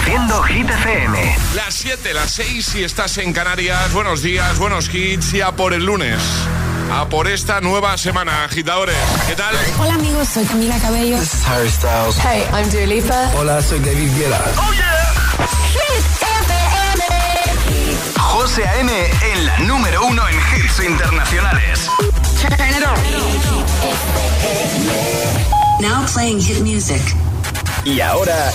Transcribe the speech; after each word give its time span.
Reproduciendo 0.00 0.42
Hit 0.44 0.70
FM. 0.70 1.36
Las 1.54 1.74
7, 1.74 2.14
las 2.14 2.30
6 2.32 2.64
si 2.64 2.82
estás 2.84 3.18
en 3.18 3.32
Canarias. 3.34 3.92
Buenos 3.92 4.22
días, 4.22 4.58
buenos 4.58 4.88
hits 4.92 5.34
y 5.34 5.40
a 5.42 5.52
por 5.52 5.74
el 5.74 5.84
lunes. 5.84 6.18
A 6.92 7.06
por 7.08 7.28
esta 7.28 7.60
nueva 7.60 7.96
semana, 7.98 8.44
agitadores. 8.44 8.96
¿Qué 9.26 9.36
tal? 9.36 9.54
Hola 9.78 9.94
amigos, 9.94 10.28
soy 10.28 10.44
Camila 10.46 10.78
Cabello. 10.78 11.18
This 11.18 11.34
is 11.34 11.46
Harry 11.46 11.68
Styles. 11.68 12.16
Hey, 12.18 12.44
I'm 12.52 12.68
Dua 12.70 12.86
Lipa. 12.86 13.30
Hola, 13.36 13.60
soy 13.62 13.78
David 13.80 14.10
Guetta. 14.16 14.40
Oh 14.56 14.72
yeah. 14.72 15.12
Hit 15.72 16.04
FM. 16.48 17.04
José 18.18 18.66
A.M. 18.66 18.90
en 19.32 19.46
la 19.46 19.58
número 19.58 20.04
uno 20.06 20.22
en 20.28 20.36
hits 20.36 20.80
internacionales. 20.82 21.88
Turn 22.40 22.70
it 22.70 22.82
on. 22.86 22.96
Now 25.82 26.06
playing 26.06 26.40
hit 26.40 26.60
music. 26.62 27.02
Y 27.84 28.00
ahora, 28.00 28.52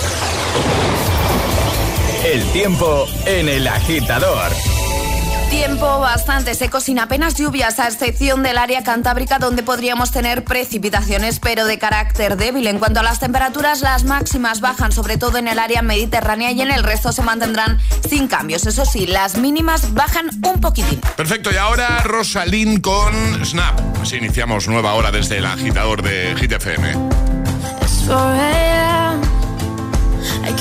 el 2.32 2.42
tiempo 2.52 3.06
en 3.24 3.48
el 3.48 3.68
agitador. 3.68 4.50
Tiempo 5.48 6.00
bastante 6.00 6.56
seco 6.56 6.80
sin 6.80 6.98
apenas 6.98 7.36
lluvias, 7.36 7.78
a 7.78 7.86
excepción 7.86 8.42
del 8.42 8.58
área 8.58 8.82
cantábrica 8.82 9.38
donde 9.38 9.62
podríamos 9.62 10.10
tener 10.10 10.42
precipitaciones, 10.42 11.38
pero 11.38 11.66
de 11.66 11.78
carácter 11.78 12.36
débil. 12.36 12.66
En 12.66 12.80
cuanto 12.80 12.98
a 12.98 13.04
las 13.04 13.20
temperaturas, 13.20 13.80
las 13.80 14.02
máximas 14.02 14.60
bajan, 14.60 14.90
sobre 14.90 15.18
todo 15.18 15.38
en 15.38 15.46
el 15.46 15.60
área 15.60 15.82
mediterránea 15.82 16.50
y 16.50 16.62
en 16.62 16.72
el 16.72 16.82
resto 16.82 17.12
se 17.12 17.22
mantendrán 17.22 17.78
sin 18.08 18.26
cambios. 18.26 18.66
Eso 18.66 18.84
sí, 18.84 19.06
las 19.06 19.38
mínimas 19.38 19.94
bajan 19.94 20.28
un 20.42 20.60
poquitín. 20.60 21.00
Perfecto, 21.16 21.52
y 21.52 21.56
ahora 21.56 22.02
Rosalín 22.02 22.80
con 22.80 23.14
Snap. 23.44 23.78
Así 24.02 24.16
iniciamos 24.16 24.66
nueva 24.66 24.94
hora 24.94 25.12
desde 25.12 25.38
el 25.38 25.46
agitador 25.46 26.02
de 26.02 26.34
Hit 26.40 26.54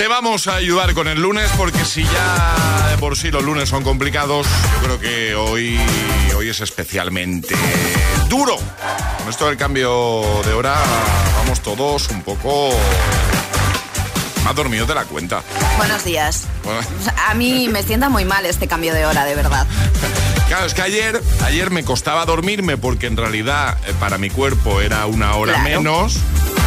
Te 0.00 0.08
vamos 0.08 0.46
a 0.46 0.54
ayudar 0.54 0.94
con 0.94 1.08
el 1.08 1.20
lunes 1.20 1.50
porque 1.58 1.84
si 1.84 2.04
ya 2.04 2.86
de 2.88 2.96
por 2.96 3.18
sí 3.18 3.30
los 3.30 3.44
lunes 3.44 3.68
son 3.68 3.84
complicados, 3.84 4.46
yo 4.46 4.82
creo 4.82 4.98
que 4.98 5.34
hoy, 5.34 5.78
hoy 6.34 6.48
es 6.48 6.62
especialmente 6.62 7.54
duro. 8.26 8.56
Con 9.18 9.28
esto 9.28 9.46
del 9.46 9.58
cambio 9.58 10.22
de 10.46 10.54
hora 10.54 10.74
vamos 11.36 11.60
todos 11.60 12.08
un 12.08 12.22
poco 12.22 12.70
más 14.42 14.54
dormidos 14.54 14.88
de 14.88 14.94
la 14.94 15.04
cuenta. 15.04 15.42
Buenos 15.76 16.02
días. 16.02 16.46
Bueno, 16.64 16.80
A 17.28 17.34
mí 17.34 17.68
me 17.68 17.82
sienta 17.82 18.08
muy 18.08 18.24
mal 18.24 18.46
este 18.46 18.66
cambio 18.66 18.94
de 18.94 19.04
hora, 19.04 19.26
de 19.26 19.34
verdad. 19.34 19.66
Claro, 20.48 20.64
es 20.64 20.72
que 20.72 20.80
ayer, 20.80 21.22
ayer 21.44 21.70
me 21.70 21.84
costaba 21.84 22.24
dormirme 22.24 22.78
porque 22.78 23.06
en 23.06 23.18
realidad 23.18 23.76
eh, 23.86 23.92
para 24.00 24.16
mi 24.16 24.30
cuerpo 24.30 24.80
era 24.80 25.04
una 25.04 25.34
hora 25.34 25.52
Claro. 25.52 25.68
menos. 25.82 26.20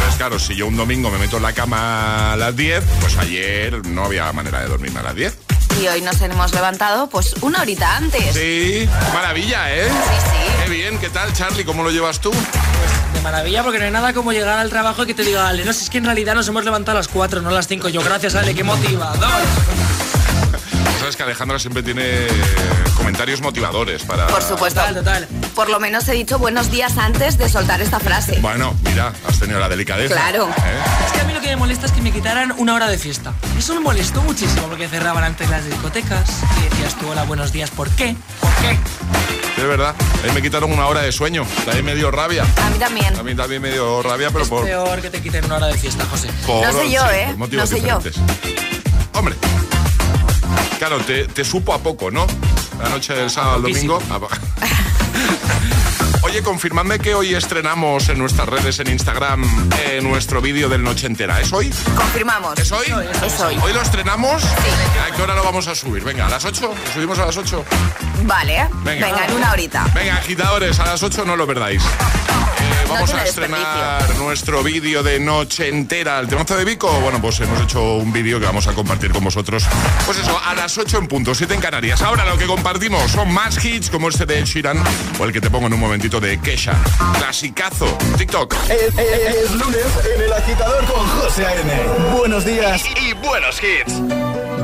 Entonces, 0.04 0.18
claro, 0.18 0.38
si 0.38 0.54
yo 0.54 0.66
un 0.66 0.76
domingo 0.76 1.10
me 1.10 1.16
meto 1.16 1.38
en 1.38 1.44
la 1.44 1.54
cama 1.54 2.34
a 2.34 2.36
las 2.36 2.54
10, 2.54 2.84
pues 3.00 3.16
ayer 3.16 3.86
no 3.86 4.04
había 4.04 4.30
manera 4.34 4.60
de 4.60 4.68
dormirme 4.68 5.00
a 5.00 5.02
las 5.02 5.14
10. 5.14 5.38
Y 5.80 5.86
hoy 5.86 6.02
nos 6.02 6.20
hemos 6.20 6.52
levantado 6.52 7.08
pues 7.08 7.32
una 7.40 7.62
horita 7.62 7.96
antes. 7.96 8.34
Sí, 8.34 8.86
maravilla, 9.14 9.74
¿eh? 9.74 9.88
Sí, 9.88 10.26
sí. 10.30 10.62
Qué 10.62 10.70
bien, 10.70 10.98
¿qué 10.98 11.08
tal, 11.08 11.32
Charlie? 11.32 11.64
¿Cómo 11.64 11.82
lo 11.82 11.90
llevas 11.90 12.20
tú? 12.20 12.30
De 13.14 13.20
maravilla, 13.22 13.62
porque 13.62 13.78
no 13.78 13.86
hay 13.86 13.90
nada 13.90 14.12
como 14.12 14.32
llegar 14.32 14.58
al 14.58 14.68
trabajo 14.68 15.04
y 15.04 15.06
que 15.06 15.14
te 15.14 15.22
diga, 15.22 15.48
Ale, 15.48 15.64
no, 15.64 15.72
si 15.72 15.84
es 15.84 15.88
que 15.88 15.96
en 15.96 16.04
realidad 16.04 16.34
nos 16.34 16.46
hemos 16.48 16.66
levantado 16.66 16.98
a 16.98 17.00
las 17.00 17.08
4, 17.08 17.40
no 17.40 17.48
a 17.48 17.52
las 17.52 17.66
5. 17.66 17.88
Yo, 17.88 18.02
gracias, 18.02 18.34
Ale, 18.34 18.54
qué 18.54 18.62
motivador 18.62 19.40
sabes 21.04 21.16
que 21.16 21.22
Alejandra 21.22 21.58
siempre 21.58 21.82
tiene 21.82 22.26
comentarios 22.96 23.42
motivadores 23.42 24.04
para. 24.04 24.26
Por 24.28 24.42
supuesto. 24.42 24.80
Total, 24.80 24.94
total. 24.94 25.28
Por 25.54 25.68
lo 25.68 25.78
menos 25.78 26.08
he 26.08 26.12
dicho 26.12 26.38
buenos 26.38 26.70
días 26.70 26.96
antes 26.96 27.36
de 27.36 27.50
soltar 27.50 27.82
esta 27.82 28.00
frase. 28.00 28.38
Bueno, 28.40 28.74
mira, 28.84 29.12
has 29.28 29.38
tenido 29.38 29.60
la 29.60 29.68
delicadeza. 29.68 30.14
Claro. 30.14 30.48
¿eh? 30.48 31.06
Es 31.06 31.12
que 31.12 31.20
a 31.20 31.24
mí 31.24 31.34
lo 31.34 31.42
que 31.42 31.48
me 31.48 31.56
molesta 31.56 31.84
es 31.84 31.92
que 31.92 32.00
me 32.00 32.10
quitaran 32.10 32.54
una 32.56 32.74
hora 32.74 32.88
de 32.88 32.96
fiesta. 32.96 33.34
Eso 33.58 33.74
me 33.74 33.80
molestó 33.80 34.22
muchísimo 34.22 34.66
porque 34.68 34.88
cerraban 34.88 35.24
antes 35.24 35.50
las 35.50 35.66
discotecas 35.66 36.40
y 36.58 36.70
decías 36.70 36.94
tú, 36.98 37.06
hola, 37.06 37.24
buenos 37.24 37.52
días, 37.52 37.68
¿por 37.68 37.90
qué? 37.90 38.16
¿Por 38.40 38.54
qué? 38.54 38.78
Es 39.58 39.68
verdad. 39.68 39.94
A 40.22 40.26
mí 40.26 40.32
me 40.32 40.40
quitaron 40.40 40.72
una 40.72 40.86
hora 40.86 41.02
de 41.02 41.12
sueño. 41.12 41.44
También 41.66 41.84
me 41.84 41.94
dio 41.94 42.10
rabia. 42.12 42.46
A 42.62 42.70
mí 42.70 42.78
también. 42.78 43.14
A 43.14 43.22
mí 43.22 43.34
también 43.34 43.60
me 43.60 43.70
dio 43.70 44.02
rabia, 44.02 44.30
pero 44.30 44.44
es 44.44 44.48
por. 44.48 44.64
peor 44.64 45.02
que 45.02 45.10
te 45.10 45.20
quiten 45.20 45.44
una 45.44 45.56
hora 45.56 45.66
de 45.66 45.76
fiesta, 45.76 46.06
José. 46.06 46.30
Por, 46.46 46.64
no 46.64 46.72
sé 46.72 46.90
yo, 46.90 47.02
sí, 47.02 47.14
¿eh? 47.14 47.34
No 47.36 47.66
sé 47.66 47.74
diferentes. 47.74 48.14
yo. 48.14 48.22
Hombre 49.12 49.36
claro, 50.86 51.02
te, 51.02 51.44
supo 51.44 51.72
a 51.72 51.78
poco, 51.78 52.10
¿no? 52.10 52.26
La 52.82 52.90
noche 52.90 53.14
del 53.14 53.30
sábado 53.30 53.54
al 53.54 53.62
domingo. 53.62 54.02
Ah, 54.10 54.18
Oye, 56.22 56.42
confirmadme 56.42 56.98
que 56.98 57.14
hoy 57.14 57.34
estrenamos 57.34 58.08
en 58.08 58.18
nuestras 58.18 58.48
redes, 58.48 58.80
en 58.80 58.88
Instagram, 58.90 59.70
eh, 59.86 60.00
nuestro 60.02 60.42
vídeo 60.42 60.68
del 60.68 60.82
Noche 60.82 61.06
Entera. 61.06 61.40
¿Es 61.40 61.52
hoy? 61.52 61.70
Confirmamos. 61.96 62.58
¿Es 62.58 62.72
hoy? 62.72 62.86
Es 63.24 63.40
hoy. 63.40 63.56
¿Hoy 63.62 63.72
lo 63.72 63.80
estrenamos? 63.80 64.42
Sí. 64.42 64.48
¿A 65.06 65.14
qué 65.14 65.22
hora 65.22 65.34
lo 65.34 65.44
vamos 65.44 65.68
a 65.68 65.74
subir? 65.74 66.02
Venga, 66.02 66.26
¿a 66.26 66.30
las 66.30 66.44
8? 66.44 66.74
¿Lo 66.86 66.92
subimos 66.92 67.18
a 67.18 67.26
las 67.26 67.36
8? 67.36 67.64
Vale. 68.24 68.68
Venga, 68.82 69.26
en 69.26 69.34
una 69.34 69.52
horita. 69.52 69.86
Venga, 69.94 70.16
agitadores, 70.16 70.78
a 70.80 70.86
las 70.86 71.02
8 71.02 71.24
no 71.24 71.36
lo 71.36 71.46
perdáis 71.46 71.82
vamos 72.88 73.12
a 73.14 73.24
estrenar 73.24 74.16
nuestro 74.16 74.62
vídeo 74.62 75.02
de 75.02 75.20
noche 75.20 75.68
entera, 75.68 76.18
el 76.20 76.28
temazo 76.28 76.56
de 76.56 76.64
Vico. 76.64 76.90
Bueno, 77.00 77.20
pues 77.20 77.40
hemos 77.40 77.60
hecho 77.60 77.96
un 77.96 78.12
vídeo 78.12 78.38
que 78.40 78.46
vamos 78.46 78.66
a 78.66 78.72
compartir 78.72 79.12
con 79.12 79.24
vosotros. 79.24 79.64
Pues 80.06 80.18
eso, 80.18 80.40
a 80.44 80.54
las 80.54 80.76
8 80.76 80.98
en 80.98 81.06
punto, 81.06 81.34
7 81.34 81.54
en 81.54 81.60
Canarias. 81.60 82.02
Ahora 82.02 82.24
lo 82.24 82.38
que 82.38 82.46
compartimos 82.46 83.10
son 83.10 83.32
más 83.32 83.62
hits 83.64 83.90
como 83.90 84.08
este 84.08 84.26
de 84.26 84.44
Shiran 84.44 84.82
o 85.18 85.24
el 85.24 85.32
que 85.32 85.40
te 85.40 85.50
pongo 85.50 85.66
en 85.66 85.74
un 85.74 85.80
momentito 85.80 86.20
de 86.20 86.40
Kesha. 86.40 86.74
Clasicazo, 87.18 87.86
TikTok. 88.16 88.54
Es, 88.68 89.50
lunes 89.52 89.86
en 90.14 90.22
el 90.22 90.32
agitador 90.32 90.84
con 90.86 91.06
José 91.06 91.46
A.M. 91.46 91.72
Buenos 92.16 92.44
días 92.44 92.84
y 93.00 93.12
buenos 93.14 93.60
hits. 93.62 94.63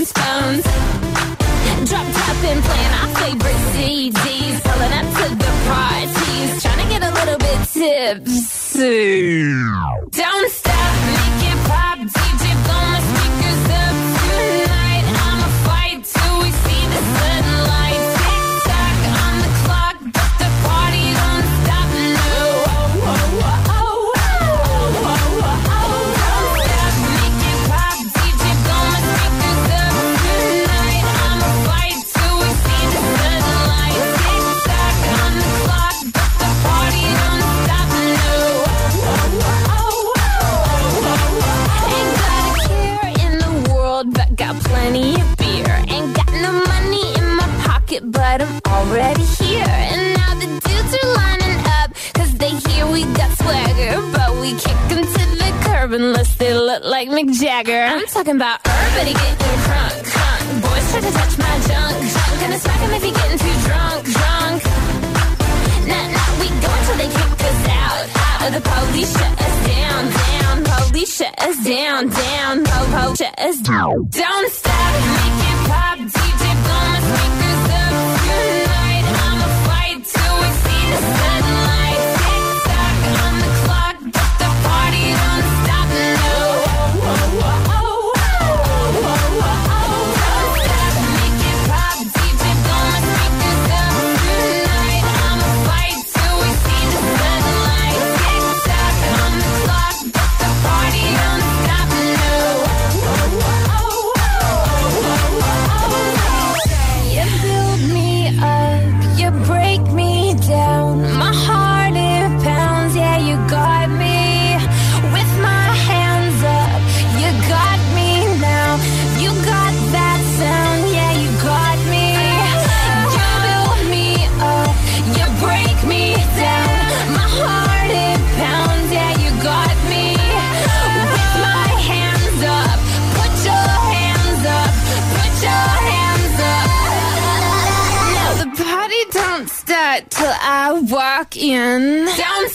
Rolling 0.00 0.06
Stones. 0.06 0.64
Drop 1.88 2.06
top 2.12 2.44
and 2.44 2.62
playing 2.62 2.94
our 3.00 3.08
favorite 3.16 3.60
CDs, 3.72 4.62
pulling 4.62 4.92
up 4.92 5.06
to 5.16 5.26
the 5.34 5.50
parties, 5.68 6.62
trying 6.62 6.80
to 6.82 6.88
get 6.88 7.02
a 7.02 7.10
little 7.12 7.38
bit 7.38 7.58
tipsy. 7.68 9.44
Mick 57.20 57.38
Jagger. 57.38 57.82
I'm 57.82 58.06
talking 58.06 58.36
about 58.36 58.60
everybody 58.64 59.12
getting 59.12 59.36
drunk, 59.36 59.92
drunk. 60.08 60.62
Boys 60.64 60.90
try 60.90 61.00
to 61.00 61.12
touch 61.12 61.36
my 61.36 61.54
junk, 61.68 61.96
junk. 62.14 62.40
Gonna 62.40 62.58
smack 62.58 62.80
him 62.80 62.90
if 62.92 63.02
he 63.02 63.10
getting 63.10 63.38
too 63.38 63.56
drunk, 63.68 64.04
drunk. 64.16 64.64
Nah, 65.84 66.06
nah, 66.16 66.40
we 66.40 66.48
go 66.64 66.70
until 66.72 66.96
they 66.96 67.08
kick 67.12 67.44
us 67.44 67.68
out, 67.68 68.08
out. 68.16 68.42
Or 68.42 68.50
the 68.56 68.62
police 68.62 69.12
shut 69.12 69.38
us 69.38 69.56
down, 69.68 70.02
down. 70.10 70.64
Police 70.64 71.16
shut 71.16 71.34
us 71.42 71.64
down, 71.64 72.08
down. 72.08 72.64
Po, 72.64 72.78
po, 72.88 73.14
shut 73.14 73.38
us 73.38 73.58
down. 73.60 74.08
Don't 74.08 74.52
stop, 74.52 74.92
make 75.12 75.44
it 75.44 75.68
pop. 75.68 75.99
In. 141.36 142.06
Don't 142.16 142.50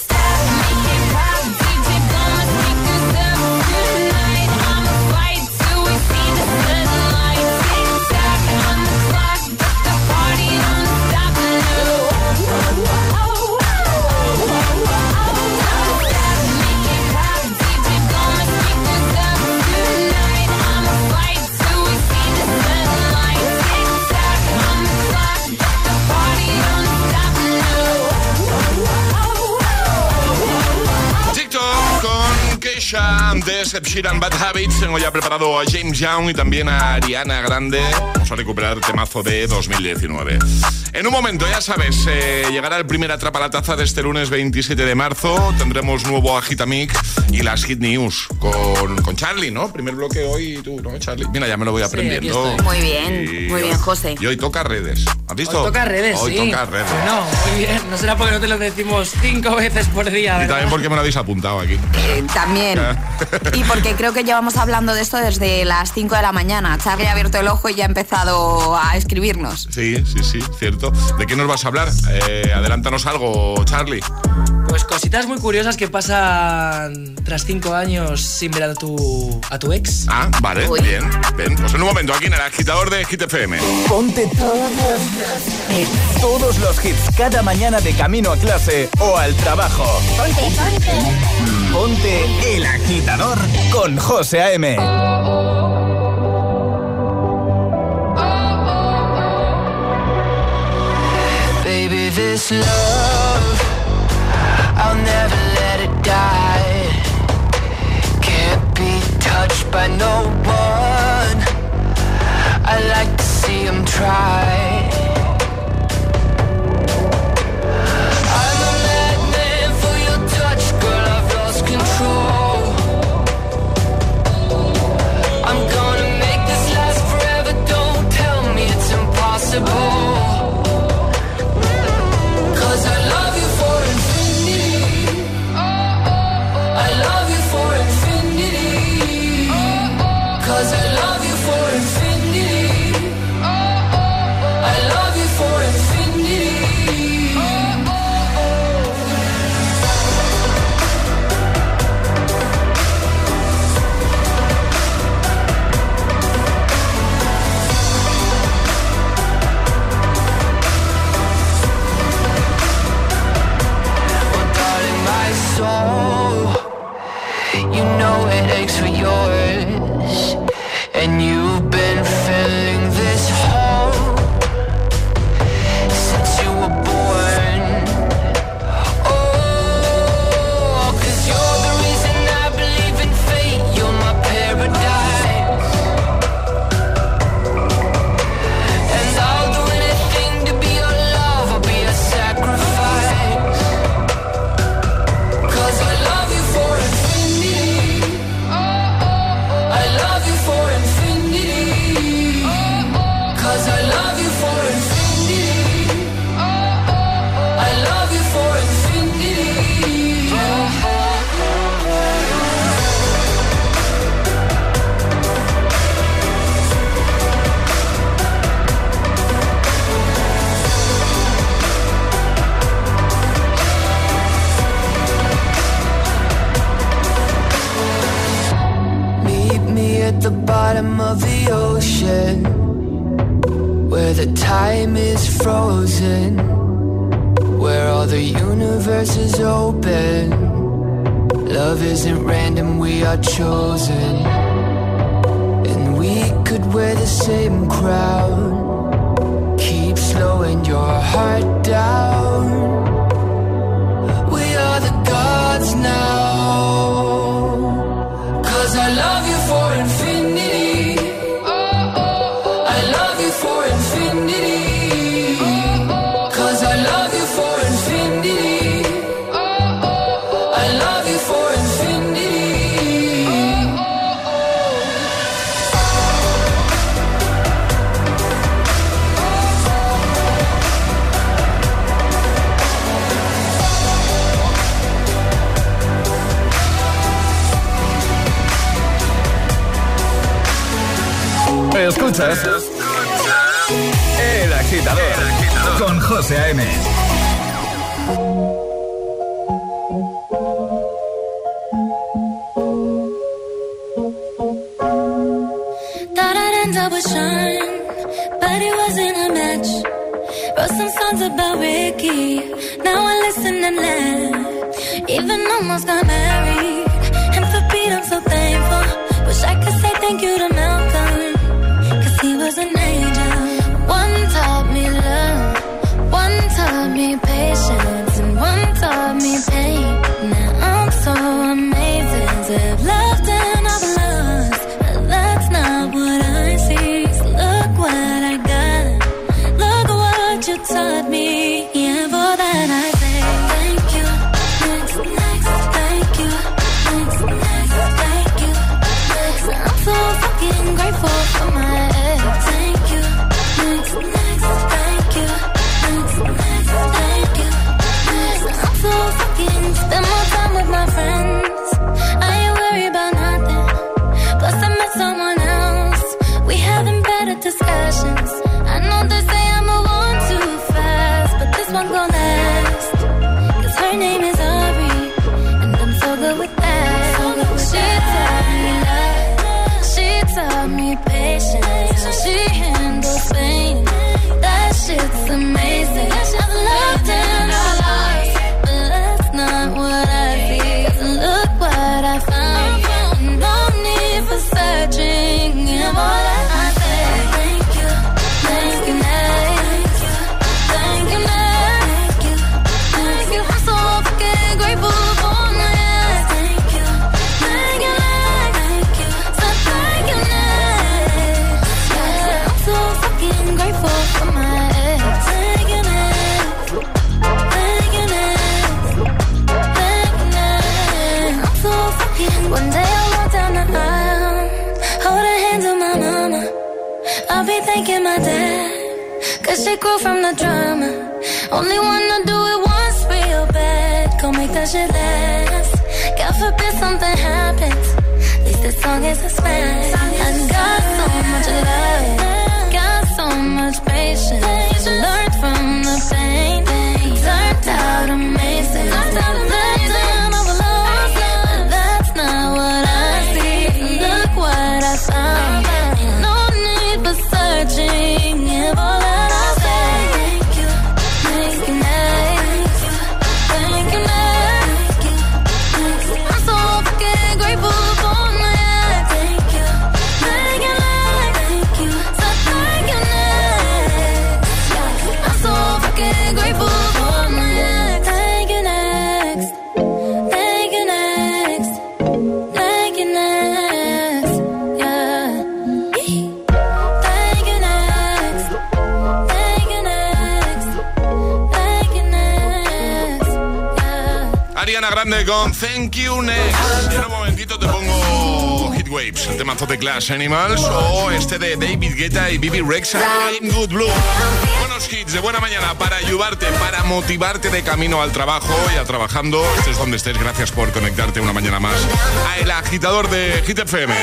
Ed 33.73 33.83
Sheeran 33.83 34.19
Bad 34.19 34.33
Habits. 34.41 34.79
Tengo 34.79 34.97
ya 34.99 35.11
preparado 35.11 35.59
a 35.59 35.63
James 35.65 35.97
Young 35.99 36.29
y 36.29 36.33
también 36.33 36.69
a 36.69 36.93
Ariana 36.95 37.41
Grande. 37.41 37.81
Vamos 38.13 38.31
a 38.31 38.35
recuperar 38.35 38.73
el 38.77 38.81
temazo 38.81 39.23
de 39.23 39.47
2019. 39.47 40.39
En 40.93 41.05
un 41.07 41.11
momento, 41.11 41.45
ya 41.49 41.59
sabes, 41.61 42.05
eh, 42.07 42.45
llegará 42.51 42.77
el 42.77 42.85
primer 42.85 43.11
Atrapa 43.11 43.39
la 43.39 43.49
Taza 43.49 43.75
de 43.75 43.83
este 43.83 44.01
lunes 44.03 44.29
27 44.29 44.85
de 44.85 44.95
marzo. 44.95 45.53
Tendremos 45.57 46.05
nuevo 46.05 46.37
Agitamix 46.37 46.93
y 47.31 47.41
las 47.43 47.65
Hit 47.65 47.79
News 47.79 48.27
con, 48.39 48.95
con 49.01 49.15
Charlie, 49.15 49.51
¿no? 49.51 49.71
Primer 49.73 49.95
bloque 49.95 50.23
hoy 50.23 50.59
tú, 50.63 50.79
¿no, 50.81 50.97
Charlie? 50.99 51.27
Mira, 51.33 51.47
ya 51.47 51.57
me 51.57 51.65
lo 51.65 51.71
voy 51.71 51.81
aprendiendo. 51.83 52.51
estoy. 52.51 52.65
Muy 52.65 52.81
bien, 52.81 53.47
muy 53.49 53.61
bien, 53.63 53.77
José. 53.77 54.15
Y 54.19 54.25
hoy 54.25 54.37
toca 54.37 54.63
redes. 54.63 55.05
¿Has 55.27 55.35
visto? 55.35 55.59
Hoy 55.61 55.67
toca 55.67 55.85
redes, 55.85 56.17
Hoy 56.19 56.37
sí. 56.37 56.49
toca 56.51 56.65
redes. 56.65 56.87
Bueno, 56.91 57.25
muy 57.49 57.59
bien. 57.65 57.81
No 57.89 57.97
será 57.97 58.15
porque 58.15 58.33
no 58.33 58.39
te 58.39 58.47
lo 58.47 58.57
decimos 58.57 59.11
cinco 59.21 59.55
veces 59.55 59.87
por 59.87 60.09
día, 60.09 60.35
Y 60.35 60.39
¿verdad? 60.39 60.47
también 60.47 60.69
porque 60.69 60.87
me 60.89 60.95
lo 60.95 61.01
habéis 61.01 61.17
apuntado 61.17 61.59
aquí. 61.59 61.73
Eh, 61.97 62.23
también. 62.33 62.79
Y 63.55 63.63
porque 63.63 63.95
creo 63.95 64.11
que 64.11 64.25
llevamos 64.25 64.57
hablando 64.57 64.93
de 64.93 65.01
esto 65.01 65.15
desde 65.17 65.63
las 65.63 65.93
5 65.93 66.13
de 66.15 66.21
la 66.21 66.33
mañana. 66.33 66.77
Charlie 66.83 67.07
ha 67.07 67.13
abierto 67.13 67.39
el 67.39 67.47
ojo 67.47 67.69
y 67.69 67.75
ya 67.75 67.85
ha 67.85 67.87
empezado 67.87 68.77
a 68.77 68.97
escribirnos. 68.97 69.69
Sí, 69.71 70.03
sí, 70.05 70.23
sí, 70.23 70.39
cierto. 70.59 70.91
¿De 71.17 71.25
qué 71.25 71.37
nos 71.37 71.47
vas 71.47 71.63
a 71.63 71.69
hablar? 71.69 71.89
Eh, 72.09 72.51
adelántanos 72.53 73.05
algo, 73.05 73.55
Charlie. 73.63 74.01
Pues 74.67 74.83
cositas 74.83 75.25
muy 75.25 75.37
curiosas 75.37 75.77
que 75.77 75.87
pasan 75.87 77.15
tras 77.23 77.45
cinco 77.45 77.73
años 77.73 78.21
sin 78.21 78.51
ver 78.51 78.63
a 78.63 78.73
tu, 78.73 79.39
a 79.49 79.57
tu 79.57 79.71
ex. 79.71 80.05
Ah, 80.09 80.29
vale, 80.41 80.67
Uy. 80.67 80.81
bien. 80.81 81.09
Bien, 81.37 81.55
pues 81.55 81.73
en 81.73 81.81
un 81.81 81.87
momento 81.87 82.13
aquí 82.13 82.25
en 82.25 82.33
el 82.33 82.41
agitador 82.41 82.89
de 82.89 83.05
Hit 83.05 83.21
FM. 83.21 83.57
Ponte 83.87 84.29
todos 84.37 84.71
todos 86.21 86.57
los 86.59 86.83
hits 86.83 87.09
cada 87.17 87.41
mañana 87.41 87.79
de 87.81 87.93
camino 87.93 88.31
a 88.31 88.37
clase 88.37 88.89
o 88.99 89.17
al 89.17 89.33
trabajo. 89.35 89.85
Ponte 91.71 92.55
el 92.55 92.65
agitador 92.65 93.37
con 93.71 93.97
José 93.97 94.41
A.M. 94.41 94.77
Baby, 101.63 102.09
this 102.09 102.51
love, 102.51 103.61
I'll 104.77 104.95
never 104.95 105.39
let 105.59 105.79
it 105.87 106.03
die. 106.03 106.89
Can't 108.21 108.75
be 108.75 109.01
touched 109.19 109.71
by 109.71 109.87
no 109.87 110.15
one. 110.45 111.37
I 112.67 112.79
like 112.89 113.17
to 113.17 113.23
see 113.23 113.63
him 113.63 113.83
try. 113.85 114.74
from 430.05 430.21
the 430.21 430.33
drama. 430.41 430.89
Only 431.57 431.79
wanna 431.79 432.19
do 432.31 432.37
it 432.53 432.59
once 432.73 432.99
real 433.13 433.45
bad. 433.57 434.21
Go 434.21 434.31
make 434.39 434.51
that 434.57 434.67
shit 434.71 434.89
last. 434.99 435.73
God 436.19 436.33
forbid 436.41 436.73
something 436.83 437.15
happens. 437.29 437.87
At 438.35 438.45
least 438.45 438.61
the 438.65 438.71
song 438.83 439.03
is 439.11 439.19
a 439.29 439.29
smash. 439.29 439.94
Con 495.25 495.51
Thank 495.53 495.95
You 495.95 496.21
Next. 496.21 496.91
En 496.91 497.03
un 497.03 497.09
momentito 497.09 497.57
te 497.57 497.65
pongo 497.65 498.71
Hitwaves, 498.75 499.25
el 499.27 499.37
temazo 499.37 499.65
de 499.65 499.77
Clash 499.79 500.11
Animals 500.11 500.61
o 500.61 501.09
este 501.09 501.39
de 501.39 501.55
David 501.55 501.95
Guetta 501.95 502.29
y 502.29 502.37
Bibi 502.37 502.61
Rexa, 502.61 502.99
I'm 503.31 503.51
Good 503.51 503.69
Blue. 503.69 503.87
Buenos 504.59 504.91
hits 504.93 505.13
de 505.13 505.19
buena 505.19 505.39
mañana 505.39 505.73
para 505.79 505.95
ayudarte, 505.97 506.45
para 506.59 506.83
motivarte 506.83 507.49
de 507.49 507.63
camino 507.63 508.01
al 508.03 508.11
trabajo 508.11 508.53
y 508.73 508.77
a 508.77 508.83
trabajando. 508.83 509.43
Es 509.67 509.77
donde 509.79 509.97
estés, 509.97 510.17
gracias 510.19 510.51
por 510.51 510.71
conectarte 510.71 511.21
una 511.21 511.33
mañana 511.33 511.59
más 511.59 511.77
a 512.29 512.37
El 512.37 512.51
Agitador 512.51 513.09
de 513.09 513.41
Hit 513.47 513.57
FM. 513.57 513.95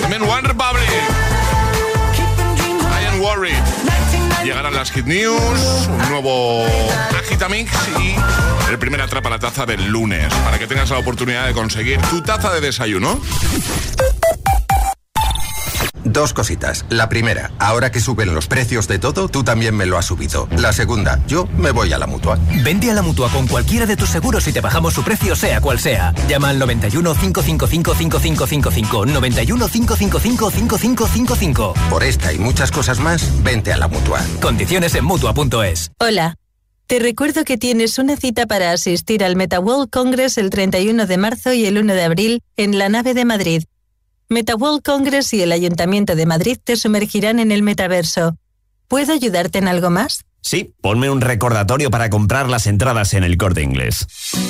También 0.00 0.22
One 0.22 0.48
Republic. 0.48 0.88
I 2.90 3.06
am 3.06 3.20
worried. 3.20 4.05
Llegarán 4.46 4.74
las 4.74 4.92
Hit 4.92 5.06
News, 5.06 5.88
un 5.88 6.08
nuevo 6.08 6.64
Agitamix 7.18 7.68
y 7.98 8.14
el 8.70 8.78
primer 8.78 9.02
Atrapa 9.02 9.28
la 9.28 9.40
Taza 9.40 9.66
del 9.66 9.88
lunes, 9.88 10.32
para 10.44 10.56
que 10.56 10.68
tengas 10.68 10.88
la 10.90 10.98
oportunidad 10.98 11.48
de 11.48 11.52
conseguir 11.52 12.00
tu 12.02 12.22
taza 12.22 12.54
de 12.54 12.60
desayuno. 12.60 13.20
Dos 16.16 16.32
cositas. 16.32 16.86
La 16.88 17.10
primera, 17.10 17.50
ahora 17.58 17.92
que 17.92 18.00
suben 18.00 18.34
los 18.34 18.46
precios 18.46 18.88
de 18.88 18.98
todo, 18.98 19.28
tú 19.28 19.44
también 19.44 19.76
me 19.76 19.84
lo 19.84 19.98
has 19.98 20.06
subido. 20.06 20.48
La 20.56 20.72
segunda, 20.72 21.22
yo 21.26 21.46
me 21.58 21.72
voy 21.72 21.92
a 21.92 21.98
la 21.98 22.06
mutua. 22.06 22.38
Vende 22.64 22.90
a 22.90 22.94
la 22.94 23.02
mutua 23.02 23.28
con 23.28 23.46
cualquiera 23.46 23.84
de 23.84 23.96
tus 23.96 24.08
seguros 24.08 24.48
y 24.48 24.52
te 24.54 24.62
bajamos 24.62 24.94
su 24.94 25.02
precio, 25.02 25.36
sea 25.36 25.60
cual 25.60 25.78
sea. 25.78 26.14
Llama 26.26 26.48
al 26.48 26.58
91 26.58 27.14
555 27.16 27.94
5555. 27.94 29.04
91 29.04 29.68
555 29.68 30.50
5555. 30.50 31.74
Por 31.90 32.02
esta 32.02 32.32
y 32.32 32.38
muchas 32.38 32.70
cosas 32.70 32.98
más, 32.98 33.42
vente 33.42 33.74
a 33.74 33.76
la 33.76 33.86
mutua. 33.86 34.22
Condiciones 34.40 34.94
en 34.94 35.04
mutua.es. 35.04 35.90
Hola. 35.98 36.36
Te 36.86 36.98
recuerdo 36.98 37.44
que 37.44 37.58
tienes 37.58 37.98
una 37.98 38.16
cita 38.16 38.46
para 38.46 38.72
asistir 38.72 39.22
al 39.22 39.36
MetaWorld 39.36 39.90
Congress 39.90 40.38
el 40.38 40.48
31 40.48 41.04
de 41.06 41.16
marzo 41.18 41.52
y 41.52 41.66
el 41.66 41.76
1 41.76 41.92
de 41.92 42.04
abril 42.04 42.42
en 42.56 42.78
la 42.78 42.88
nave 42.88 43.12
de 43.12 43.26
Madrid. 43.26 43.64
MetaWorld 44.28 44.82
Congress 44.82 45.32
y 45.34 45.42
el 45.42 45.52
Ayuntamiento 45.52 46.16
de 46.16 46.26
Madrid 46.26 46.58
te 46.62 46.76
sumergirán 46.76 47.38
en 47.38 47.52
el 47.52 47.62
metaverso. 47.62 48.36
¿Puedo 48.88 49.12
ayudarte 49.12 49.58
en 49.58 49.68
algo 49.68 49.88
más? 49.88 50.24
Sí, 50.40 50.74
ponme 50.80 51.10
un 51.10 51.20
recordatorio 51.20 51.92
para 51.92 52.10
comprar 52.10 52.48
las 52.48 52.66
entradas 52.66 53.14
en 53.14 53.22
el 53.22 53.36
corte 53.36 53.62
inglés. 53.62 54.06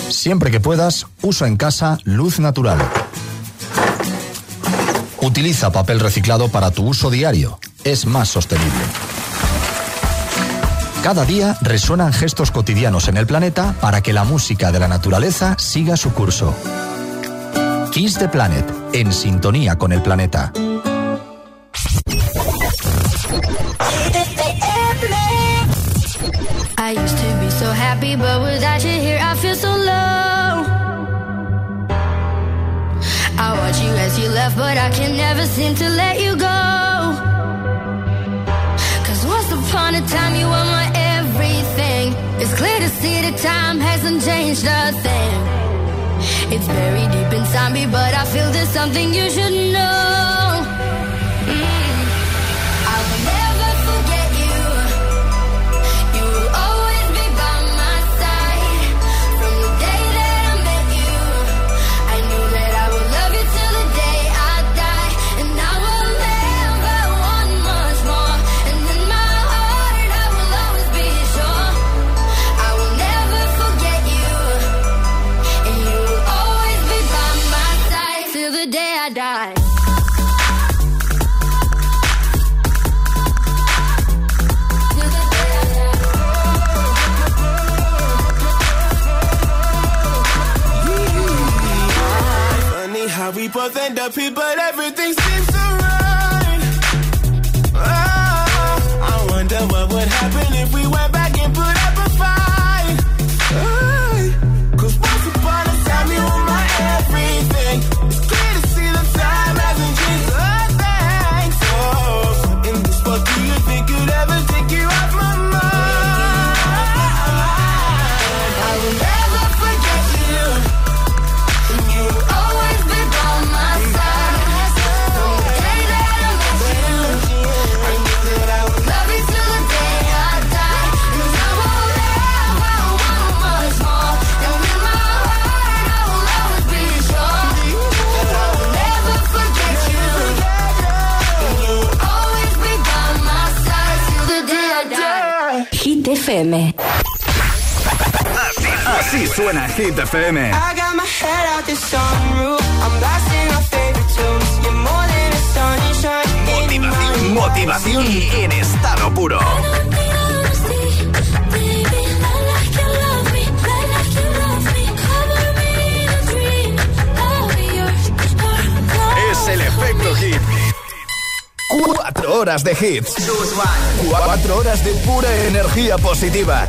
Siempre 0.08 0.50
que 0.50 0.60
puedas, 0.60 1.06
usa 1.20 1.46
en 1.46 1.58
casa 1.58 1.98
luz 2.04 2.38
natural. 2.38 2.78
Utiliza 5.20 5.70
papel 5.72 6.00
reciclado 6.00 6.48
para 6.48 6.70
tu 6.70 6.86
uso 6.86 7.10
diario. 7.10 7.58
Es 7.84 8.06
más 8.06 8.30
sostenible. 8.30 8.80
Cada 11.02 11.26
día 11.26 11.56
resuenan 11.60 12.14
gestos 12.14 12.50
cotidianos 12.50 13.08
en 13.08 13.18
el 13.18 13.26
planeta 13.26 13.74
para 13.80 14.02
que 14.02 14.14
la 14.14 14.24
música 14.24 14.72
de 14.72 14.80
la 14.80 14.88
naturaleza 14.88 15.54
siga 15.58 15.98
su 15.98 16.12
curso. 16.14 16.54
Kiss 17.92 18.18
the 18.18 18.28
Planet, 18.28 18.64
en 18.92 19.12
sintonía 19.12 19.76
con 19.76 19.92
el 19.92 20.02
planeta. 20.02 20.52
I 26.78 26.92
used 26.92 27.18
to 27.18 27.40
be 27.40 27.50
so 27.50 27.72
happy, 27.72 28.16
but 28.16 28.42
without 28.42 28.84
you 28.84 28.90
here, 28.90 29.18
I 29.20 29.34
feel 29.36 29.54
so 29.54 29.70
low. 29.70 30.64
I 33.38 33.52
watch 33.58 33.80
you 33.80 33.90
as 33.90 34.18
you 34.18 34.28
left, 34.28 34.56
but 34.56 34.76
I 34.78 34.90
can 34.90 35.16
never 35.16 35.46
seem 35.46 35.74
to 35.76 35.88
let 35.88 36.20
you 36.20 36.36
go. 36.36 36.46
Cause 39.04 39.26
once 39.26 39.50
upon 39.52 39.94
a 39.94 40.00
time, 40.06 40.34
you 40.36 40.46
were 40.46 40.66
my 40.76 40.90
everything. 40.94 42.14
It's 42.40 42.54
clear 42.54 42.78
to 42.78 42.88
see 42.88 43.20
that 43.22 43.38
time 43.38 43.80
hasn't 43.80 44.22
changed 44.22 44.64
a 44.64 44.92
thing. 44.92 45.65
It's 46.56 46.66
buried 46.68 47.10
deep 47.10 47.38
inside 47.38 47.74
me, 47.74 47.84
but 47.84 48.14
I 48.14 48.24
feel 48.24 48.50
there's 48.50 48.70
something 48.70 49.12
you 49.12 49.28
should 49.28 49.74
know. 49.74 50.75
people 93.46 93.68
than 93.70 93.94
the 93.94 94.10
people. 94.10 94.42
Everything 94.42 95.12
seems 95.12 95.55
in 150.14 150.34
my 150.34 151.06
Motivación 157.34 158.06
en 158.06 158.52
estado 158.52 159.12
puro. 159.14 159.40
Es 169.30 169.48
el 169.48 169.60
efecto 169.60 170.14
hit. 170.14 170.40
Cuatro 171.84 172.34
horas 172.40 172.62
de 172.62 172.72
hits. 172.72 173.14
Cuatro 174.08 174.58
horas 174.58 174.84
de 174.84 174.92
pura 175.04 175.34
energía 175.46 175.98
positiva. 175.98 176.68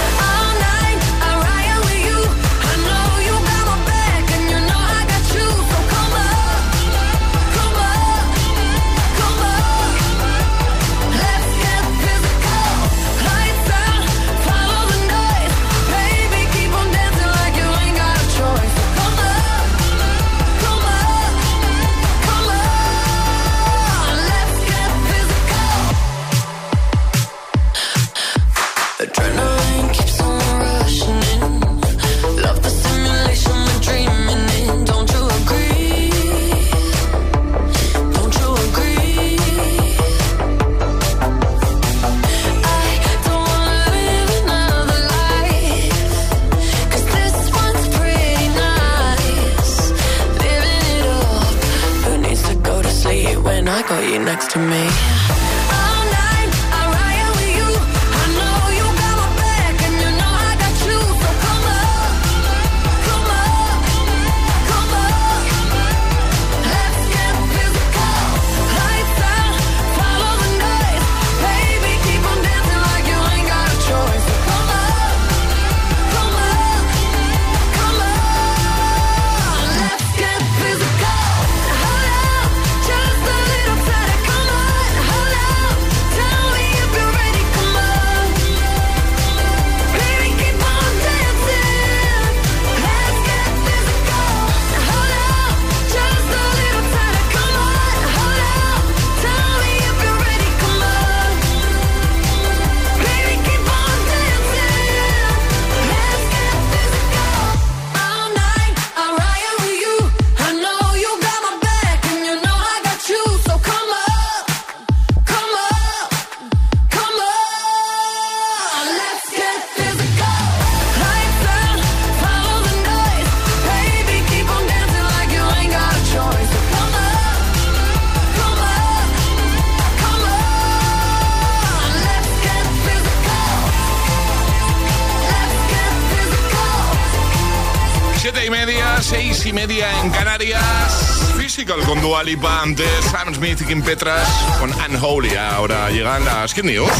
Sam 143.23 143.35
Smith 143.35 143.61
y 143.61 143.65
Kim 143.65 143.83
Petras 143.83 144.27
con 144.59 144.71
Unholy. 144.89 145.35
Ahora 145.35 145.91
llegan 145.91 146.25
las 146.25 146.53
Hit 146.55 146.63
News. 146.63 146.91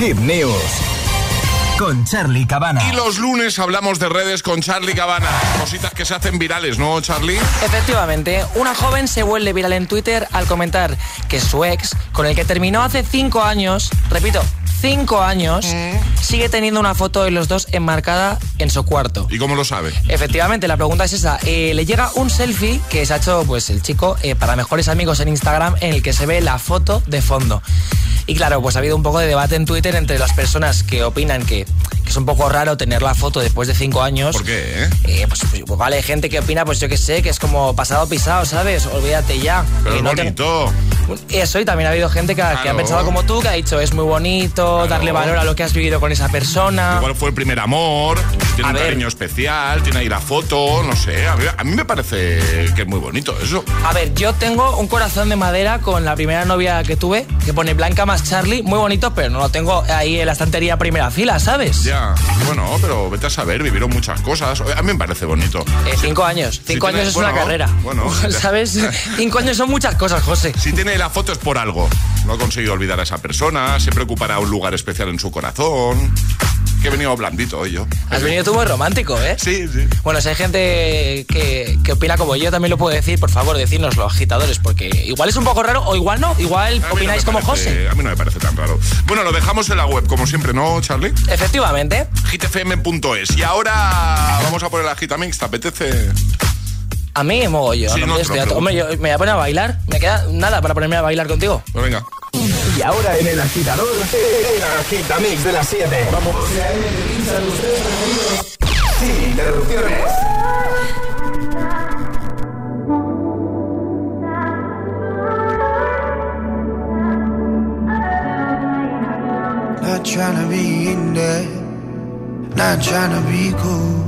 News. 0.00 0.62
Con 1.78 2.04
Charlie 2.04 2.44
Cabana. 2.44 2.82
Y 2.88 2.96
los 2.96 3.18
lunes 3.18 3.56
hablamos 3.60 4.00
de 4.00 4.08
redes 4.08 4.42
con 4.42 4.62
Charlie 4.62 4.94
Cabana. 4.94 5.28
Cositas 5.60 5.92
que 5.92 6.04
se 6.04 6.14
hacen 6.16 6.40
virales, 6.40 6.80
¿no, 6.80 7.00
Charlie? 7.02 7.36
Efectivamente. 7.36 8.44
Una 8.56 8.74
joven 8.74 9.06
se 9.06 9.22
vuelve 9.22 9.52
viral 9.52 9.74
en 9.74 9.86
Twitter 9.86 10.26
al 10.32 10.46
comentar 10.46 10.98
que 11.28 11.40
su 11.40 11.64
ex, 11.64 11.94
con 12.10 12.26
el 12.26 12.34
que 12.34 12.44
terminó 12.44 12.82
hace 12.82 13.04
cinco 13.04 13.40
años, 13.40 13.90
repito, 14.10 14.42
cinco 14.80 15.22
años, 15.22 15.66
sigue 16.20 16.48
teniendo 16.48 16.80
una 16.80 16.94
foto 16.94 17.24
de 17.24 17.30
los 17.30 17.48
dos 17.48 17.68
enmarcada 17.72 18.38
en 18.58 18.70
su 18.70 18.84
cuarto. 18.84 19.26
¿Y 19.30 19.38
cómo 19.38 19.54
lo 19.54 19.64
sabe? 19.64 19.92
Efectivamente, 20.08 20.68
la 20.68 20.76
pregunta 20.76 21.04
es 21.04 21.12
esa. 21.12 21.38
Eh, 21.44 21.72
le 21.74 21.86
llega 21.86 22.10
un 22.14 22.30
selfie 22.30 22.80
que 22.88 23.04
se 23.06 23.14
ha 23.14 23.16
hecho 23.16 23.44
pues 23.46 23.70
el 23.70 23.82
chico 23.82 24.16
eh, 24.22 24.34
para 24.34 24.56
mejores 24.56 24.88
amigos 24.88 25.20
en 25.20 25.28
Instagram 25.28 25.74
en 25.80 25.94
el 25.94 26.02
que 26.02 26.12
se 26.12 26.26
ve 26.26 26.40
la 26.40 26.58
foto 26.58 27.02
de 27.06 27.22
fondo. 27.22 27.62
Y 28.26 28.34
claro, 28.34 28.60
pues 28.60 28.76
ha 28.76 28.80
habido 28.80 28.94
un 28.94 29.02
poco 29.02 29.18
de 29.20 29.26
debate 29.26 29.56
en 29.56 29.64
Twitter 29.64 29.94
entre 29.96 30.18
las 30.18 30.34
personas 30.34 30.82
que 30.82 31.02
opinan 31.02 31.46
que, 31.46 31.66
que 32.08 32.12
es 32.12 32.16
un 32.16 32.24
poco 32.24 32.48
raro 32.48 32.74
tener 32.78 33.02
la 33.02 33.14
foto 33.14 33.38
después 33.40 33.68
de 33.68 33.74
cinco 33.74 34.02
años. 34.02 34.34
¿Por 34.34 34.42
qué? 34.46 34.84
eh? 34.84 34.90
Eh, 35.04 35.26
pues, 35.28 35.40
pues, 35.50 35.62
pues 35.66 35.78
vale, 35.78 36.02
gente 36.02 36.30
que 36.30 36.38
opina, 36.38 36.64
pues 36.64 36.80
yo 36.80 36.88
que 36.88 36.96
sé, 36.96 37.20
que 37.22 37.28
es 37.28 37.38
como 37.38 37.76
pasado 37.76 38.08
pisado, 38.08 38.46
¿sabes? 38.46 38.86
Olvídate 38.86 39.38
ya. 39.40 39.62
Pero 39.84 39.94
Eh, 39.94 39.98
es 39.98 40.02
no 40.02 40.10
te- 40.14 40.22
bonito. 40.22 40.72
Eso, 41.28 41.60
y 41.60 41.64
también 41.66 41.86
ha 41.88 41.90
habido 41.90 42.08
gente 42.08 42.34
que, 42.34 42.40
ha- 42.42 42.52
que 42.52 42.58
ha 42.60 42.62
Claro. 42.62 42.78
pensado 42.78 43.04
como 43.04 43.24
tú, 43.24 43.40
que 43.40 43.48
ha 43.48 43.52
dicho 43.52 43.78
es 43.78 43.92
muy 43.92 44.04
bonito, 44.04 44.86
darle 44.86 45.12
valor 45.12 45.36
a 45.36 45.44
lo 45.44 45.54
que 45.54 45.64
has 45.64 45.72
vivido 45.74 46.00
con 46.00 46.10
esa 46.12 46.28
persona. 46.30 46.94
Igual 46.96 47.14
fue 47.14 47.28
el 47.28 47.34
primer 47.34 47.60
amor, 47.60 48.18
tiene 48.56 48.70
un 48.70 48.76
cariño 48.76 49.08
especial, 49.08 49.82
tiene 49.82 49.98
ahí 50.00 50.08
la 50.08 50.20
foto, 50.20 50.82
no 50.82 50.96
sé. 50.96 51.26
A 51.26 51.36
mí, 51.36 51.44
a 51.56 51.64
mí 51.64 51.72
me 51.74 51.84
parece 51.84 52.38
que 52.74 52.82
es 52.82 52.86
muy 52.88 52.98
bonito 53.00 53.36
eso. 53.42 53.62
A 53.84 53.92
ver, 53.92 54.14
yo 54.14 54.32
tengo 54.34 54.78
un 54.78 54.86
corazón 54.88 55.28
de 55.28 55.36
madera 55.36 55.80
con 55.80 56.04
la 56.06 56.14
primera 56.14 56.46
novia 56.46 56.82
que 56.84 56.96
tuve, 56.96 57.26
que 57.44 57.52
pone 57.52 57.74
Blanca 57.74 58.06
más 58.06 58.24
Charlie, 58.24 58.62
muy 58.62 58.78
bonito, 58.78 59.12
pero 59.14 59.28
no 59.28 59.38
lo 59.40 59.50
tengo 59.50 59.84
ahí 59.88 60.20
en 60.20 60.26
la 60.26 60.32
estantería 60.32 60.76
primera 60.78 61.10
fila, 61.10 61.38
¿sabes? 61.40 61.82
Ya, 61.84 61.97
bueno, 62.46 62.76
pero 62.80 63.10
vete 63.10 63.26
a 63.26 63.30
saber, 63.30 63.62
vivieron 63.62 63.90
muchas 63.90 64.20
cosas. 64.20 64.60
A 64.60 64.82
mí 64.82 64.92
me 64.92 64.98
parece 64.98 65.24
bonito. 65.24 65.64
Eh, 65.86 65.94
cinco 66.00 66.24
años, 66.24 66.60
cinco 66.64 66.86
tiene- 66.86 67.00
años 67.00 67.08
es 67.08 67.14
bueno, 67.14 67.30
una 67.30 67.38
carrera. 67.40 67.68
Bueno, 67.82 68.04
¿Sabes? 68.30 68.78
cinco 69.16 69.38
años 69.38 69.56
son 69.56 69.70
muchas 69.70 69.94
cosas, 69.96 70.22
José. 70.22 70.52
Si 70.58 70.72
tiene 70.72 70.96
la 70.98 71.10
foto 71.10 71.32
es 71.32 71.38
por 71.38 71.58
algo. 71.58 71.88
No 72.26 72.34
ha 72.34 72.38
conseguido 72.38 72.72
olvidar 72.74 73.00
a 73.00 73.04
esa 73.04 73.18
persona, 73.18 73.78
se 73.80 73.90
preocupará 73.90 74.38
un 74.38 74.50
lugar 74.50 74.74
especial 74.74 75.08
en 75.08 75.18
su 75.18 75.30
corazón. 75.30 76.12
Que 76.82 76.88
he 76.88 76.90
venido 76.90 77.16
blandito 77.16 77.58
hoy 77.58 77.72
yo. 77.72 77.86
Has 78.10 78.22
venido 78.22 78.44
tú 78.44 78.54
muy 78.54 78.64
romántico, 78.64 79.20
¿eh? 79.20 79.36
Sí, 79.38 79.66
sí. 79.68 79.86
Bueno, 80.04 80.20
si 80.20 80.28
hay 80.28 80.34
gente 80.36 81.26
que, 81.28 81.78
que 81.82 81.92
opina 81.92 82.16
como 82.16 82.36
yo, 82.36 82.50
también 82.50 82.70
lo 82.70 82.78
puedo 82.78 82.94
decir, 82.94 83.18
por 83.18 83.30
favor, 83.30 83.56
decídnoslo, 83.56 84.04
agitadores, 84.06 84.58
porque 84.60 84.88
igual 85.06 85.28
es 85.28 85.36
un 85.36 85.44
poco 85.44 85.62
raro 85.62 85.82
o 85.84 85.96
igual 85.96 86.20
no, 86.20 86.34
igual 86.38 86.74
A 86.74 86.76
mí 86.76 86.82
no 86.88 86.92
opináis 86.94 87.24
como 87.24 87.40
parece- 87.40 87.70
José. 87.70 87.88
A 87.88 87.94
mí 87.94 88.02
no 88.04 88.10
me 88.10 88.16
parece 88.16 88.38
tan 88.38 88.56
raro. 88.56 88.78
Bueno, 89.06 89.24
lo 89.24 89.32
dejamos 89.32 89.68
en 89.70 89.76
la 89.78 89.86
web, 89.86 90.06
como 90.06 90.26
siempre, 90.26 90.52
¿no, 90.52 90.80
Charlie? 90.80 91.12
Efectivamente. 91.28 92.06
hitfm.es. 92.30 93.36
Y 93.36 93.42
ahora 93.42 94.38
vamos 94.44 94.62
a 94.62 94.68
poner 94.70 94.86
la 94.86 94.94
Gitamix, 94.94 95.38
¿te 95.38 95.44
apetece? 95.44 96.10
A 97.18 97.24
mí, 97.24 97.48
mogollón. 97.48 97.92
Sí, 97.92 98.00
no, 98.06 98.14
hombre, 98.54 98.76
yo 98.76 98.86
me 98.90 98.96
voy 98.96 99.10
a 99.10 99.18
poner 99.18 99.34
a 99.34 99.36
bailar. 99.36 99.78
Me 99.88 99.98
queda 99.98 100.24
nada 100.30 100.62
para 100.62 100.72
ponerme 100.72 100.94
a 100.94 101.02
bailar 101.02 101.26
contigo. 101.26 101.60
Pues 101.72 101.84
venga. 101.86 102.04
Y 102.32 102.82
ahora 102.82 103.18
en 103.18 103.26
el 103.26 103.40
agitador, 103.40 103.88
el 103.88 104.62
agitamix 104.62 105.42
de 105.42 105.52
las 105.52 105.66
7. 105.66 106.08
Vamos. 106.12 106.36
Sin 109.00 109.30
interrupciones. 109.30 109.98
Not 119.82 120.04
trying 120.04 120.36
to 120.36 120.48
be 120.48 120.92
in 120.92 121.14
there, 121.14 121.48
not 122.54 122.80
trying 122.80 123.10
to 123.10 123.20
be 123.28 123.50
cool, 123.60 124.07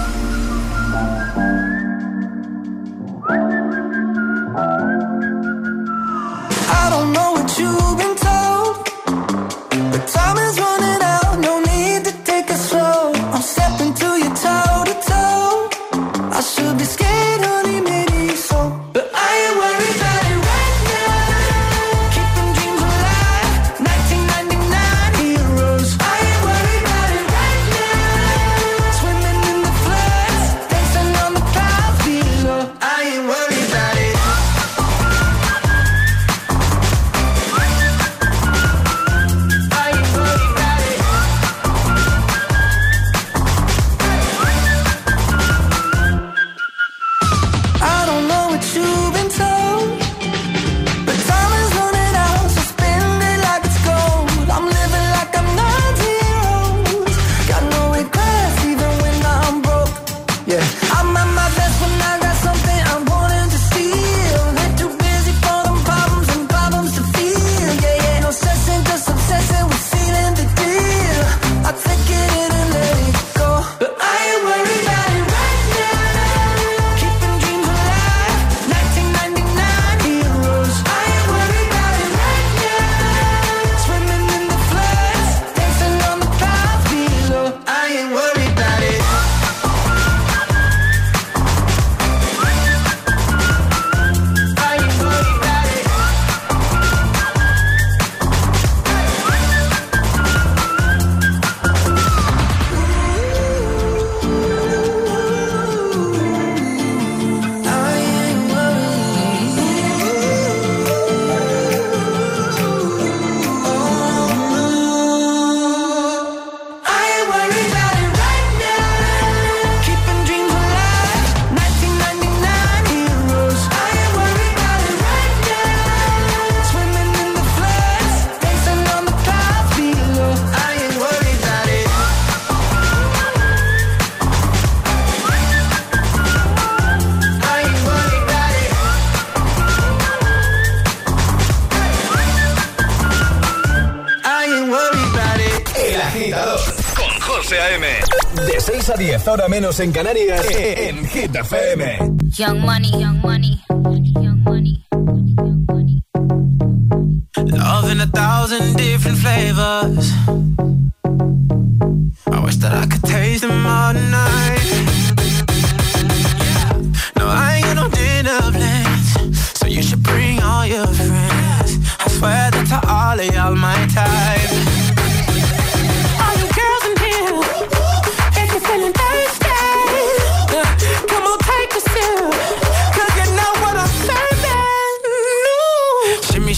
menos 149.61 149.79
en 149.79 149.91
Canarias, 149.91 150.43
en 150.55 151.05
Hit 151.05 151.35
FM. 151.35 151.99
Young 152.35 152.61
money, 152.61 152.89
young 152.99 153.10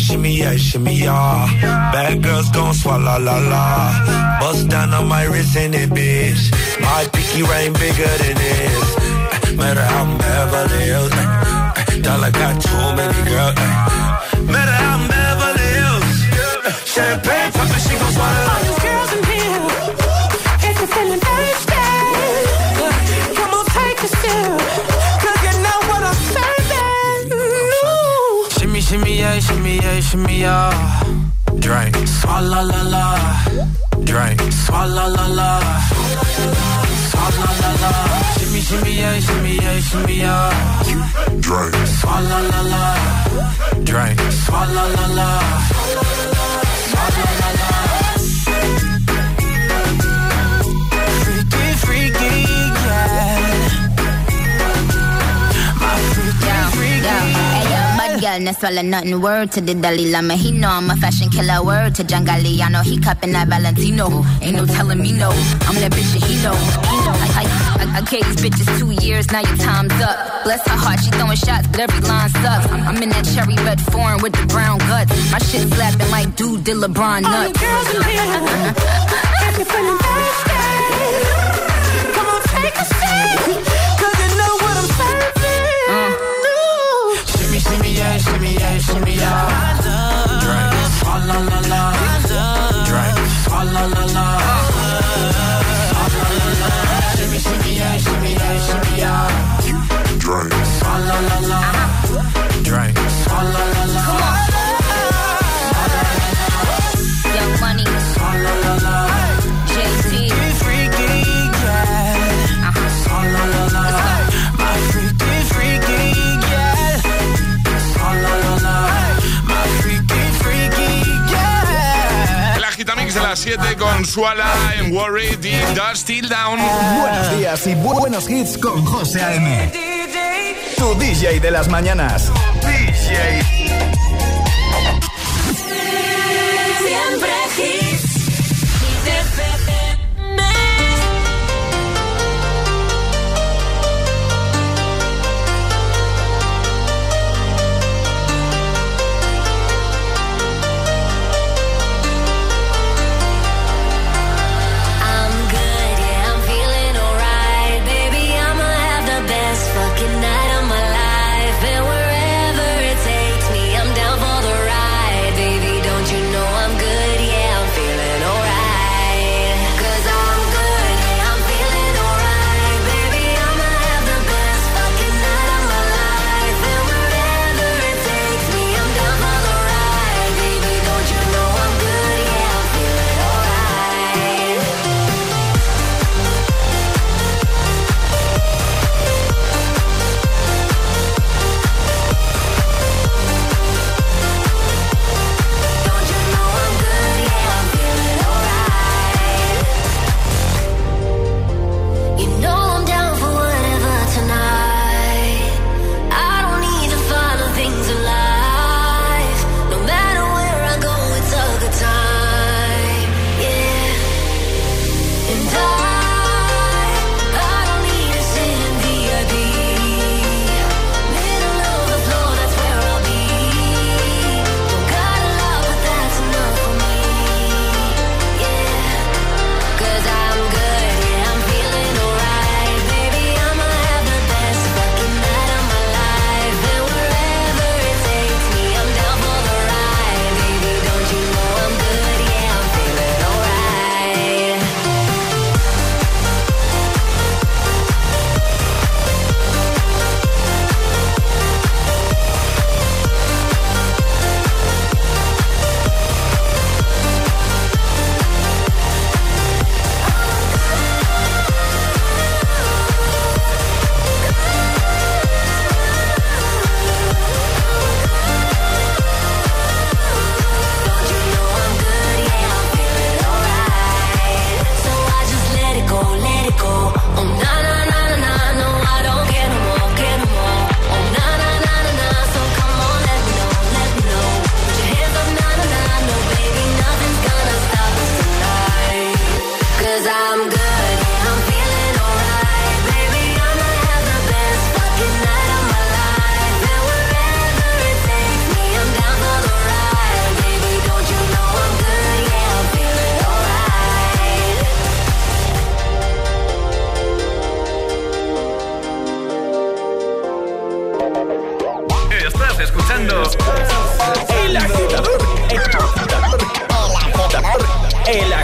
Shimmy, 0.00 0.38
yeah, 0.38 0.56
shimmy, 0.56 0.94
yeah. 0.94 1.46
Bad 1.92 2.22
girls 2.22 2.48
gon' 2.50 2.72
swallow 2.74 3.18
la 3.18 3.36
la. 3.52 4.38
Bust 4.40 4.68
down 4.68 4.94
on 4.94 5.06
my 5.08 5.24
wrist 5.24 5.56
and 5.56 5.74
it, 5.74 5.90
bitch. 5.90 6.42
My 6.80 7.04
pinky 7.12 7.42
ring 7.42 7.72
bigger 7.74 8.12
than 8.22 8.36
this. 8.42 9.56
Matter 9.56 9.84
how 9.84 10.04
I'm 10.04 10.18
Beverly 10.18 10.84
Hills. 10.90 11.12
Dollar 12.02 12.30
got 12.30 12.60
too 12.62 12.86
many 12.96 13.20
girls. 13.30 13.56
Matter 14.48 14.76
how 14.82 14.96
I'm 14.96 15.08
Beverly 15.12 15.68
Hills. 15.78 16.16
Champagne 16.88 17.52
poppin', 17.52 17.80
she 17.80 17.94
gon' 17.98 18.12
swallow. 18.12 18.69
Yeah, 29.30 29.40
shimmy, 29.40 29.76
yeah, 29.76 30.00
shimmy, 30.00 30.40
yeah. 30.40 31.02
Drink, 31.58 31.94
swalla 32.18 32.60
la 32.70 32.82
la. 32.94 33.04
Drink, 34.04 34.40
swalla 34.62 35.04
la 35.16 35.26
la. 35.38 35.50
Swalla 37.10 37.48
la 37.62 37.70
la. 37.82 37.92
Shimmy, 38.38 38.60
shimmy, 38.68 38.92
yeah, 39.02 39.20
shimmy, 39.26 39.54
yeah, 39.56 39.80
shimmy, 39.88 40.16
yeah. 40.24 40.50
Drink, 41.46 41.74
swalla 41.98 42.38
la 42.50 42.60
la. 42.72 42.84
Drink, 43.90 44.18
swalla 44.44 44.84
la 44.96 45.06
la. 45.18 45.30
Swalla 46.90 47.26
la 47.40 47.48
la. 47.58 48.19
Girl, 58.30 58.44
no 58.44 58.52
swallow 58.52 58.82
nothing. 58.82 59.20
Word 59.20 59.52
to 59.52 59.60
the 59.60 59.74
Dalai 59.74 60.10
Lama. 60.10 60.34
He 60.34 60.52
know 60.52 60.68
I'm 60.68 60.90
a 60.90 60.96
fashion 60.96 61.30
killer. 61.30 61.62
Word 61.64 61.94
to 61.96 62.04
John 62.04 62.24
Galliano. 62.24 62.82
He 62.82 62.98
cupping 62.98 63.32
that 63.32 63.48
Valentino. 63.48 64.24
Ain't 64.40 64.56
no 64.56 64.66
telling 64.66 64.98
me 64.98 65.12
no. 65.12 65.30
I'm 65.66 65.76
that 65.82 65.92
bitch 65.92 66.12
that 66.14 66.24
he 66.28 66.36
know. 66.42 66.54
He 66.90 66.96
know. 67.06 67.14
I, 67.14 67.28
I, 67.40 67.44
I, 67.82 67.98
I 67.98 68.00
gave 68.02 68.24
these 68.26 68.36
bitches 68.36 68.68
two 68.78 68.90
years. 69.04 69.30
Now 69.32 69.40
your 69.40 69.56
time's 69.56 69.92
up. 70.02 70.44
Bless 70.44 70.66
her 70.68 70.76
heart. 70.76 71.00
She 71.00 71.10
throwing 71.10 71.36
shots, 71.36 71.66
but 71.68 71.80
every 71.80 72.00
line 72.06 72.30
sucks. 72.30 72.66
I'm, 72.70 73.02
in 73.02 73.08
that 73.10 73.24
cherry 73.34 73.56
red 73.64 73.80
foreign 73.80 74.22
with 74.22 74.32
the 74.32 74.46
brown 74.46 74.78
guts. 74.78 75.10
My 75.32 75.38
shit 75.38 75.68
slapping 75.72 76.10
like 76.10 76.36
dude 76.36 76.64
did 76.64 76.76
LeBron 76.76 77.22
nuts. 77.22 77.34
All 77.34 77.46
you 77.48 77.54
girls 77.54 77.88
in 77.94 78.02
here, 78.02 78.74
if 79.48 79.56
you're 79.58 79.66
feeling 79.66 79.98
thirsty, 79.98 80.54
come 82.14 82.26
on, 82.26 82.40
take 82.42 82.76
a 82.76 82.84
sip. 82.84 83.69
7 124.00 124.04
con 124.04 124.04
Suala 124.06 124.52
en 124.78 124.92
Worried 124.94 125.44
y 125.44 125.56
Dust 125.74 126.06
Till 126.06 126.28
Down. 126.28 126.58
Buenos 127.00 127.38
días 127.38 127.66
y 127.66 127.74
bu- 127.74 127.98
buenos 127.98 128.28
hits 128.30 128.56
con 128.56 128.84
José 128.84 129.22
A.M. 129.22 129.70
Tu 130.76 130.94
DJ 130.98 131.40
de 131.40 131.50
las 131.50 131.68
mañanas. 131.68 132.30
DJ. 132.62 133.59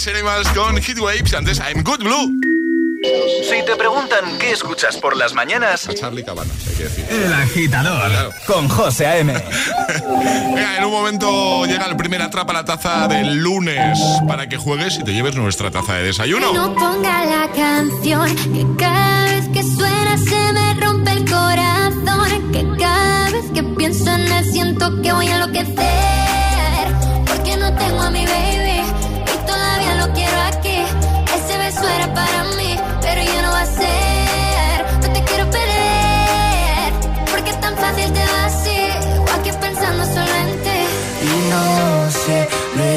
Glass 0.00 0.16
Animals 0.16 0.48
con 0.50 0.76
Heatwaves, 0.80 1.34
antes 1.34 1.58
I'm 1.58 1.82
Good 1.82 1.98
Blue. 1.98 2.40
Si 3.48 3.64
te 3.66 3.76
preguntan 3.76 4.38
qué 4.38 4.52
escuchas 4.52 4.96
por 4.96 5.14
las 5.14 5.34
mañanas, 5.34 5.88
a 5.88 5.94
Charlie 5.94 6.24
Cabana, 6.24 6.50
hay 6.68 6.74
que 6.74 6.84
decir. 6.84 7.06
El 7.10 7.32
agitador 7.32 8.08
claro. 8.10 8.30
con 8.46 8.68
José 8.68 9.06
A.M. 9.06 9.34
en 10.78 10.84
un 10.84 10.90
momento 10.90 11.66
llega 11.66 11.86
el 11.86 11.96
primer 11.96 12.22
atrapa 12.22 12.52
la 12.52 12.64
taza 12.64 13.08
del 13.08 13.42
lunes 13.42 13.98
para 14.26 14.48
que 14.48 14.56
juegues 14.56 14.98
y 14.98 15.04
te 15.04 15.12
lleves 15.12 15.36
nuestra 15.36 15.70
taza 15.70 15.96
de 15.96 16.04
desayuno. 16.04 16.52
Que 16.52 16.58
no 16.58 16.74
ponga 16.74 17.24
la 17.24 17.50
canción 17.52 18.34
que 18.36 18.66
cada 18.78 19.24
vez 19.24 19.48
que 19.48 19.62
suena 19.62 20.16
se 20.16 20.52
me 20.52 20.74
rompe 20.80 21.10
el 21.10 21.24
corazón, 21.28 22.52
que 22.52 22.66
cada 22.78 23.30
vez 23.30 23.44
que 23.52 23.62
pienso 23.62 24.10
en 24.10 24.32
él 24.32 24.50
siento 24.50 25.02
que 25.02 25.12
voy 25.12 25.26
a 25.26 25.34
enloquecer, 25.34 26.94
porque 27.26 27.56
no 27.56 27.74
tengo 27.76 28.00
a 28.00 28.10
mi 28.10 28.29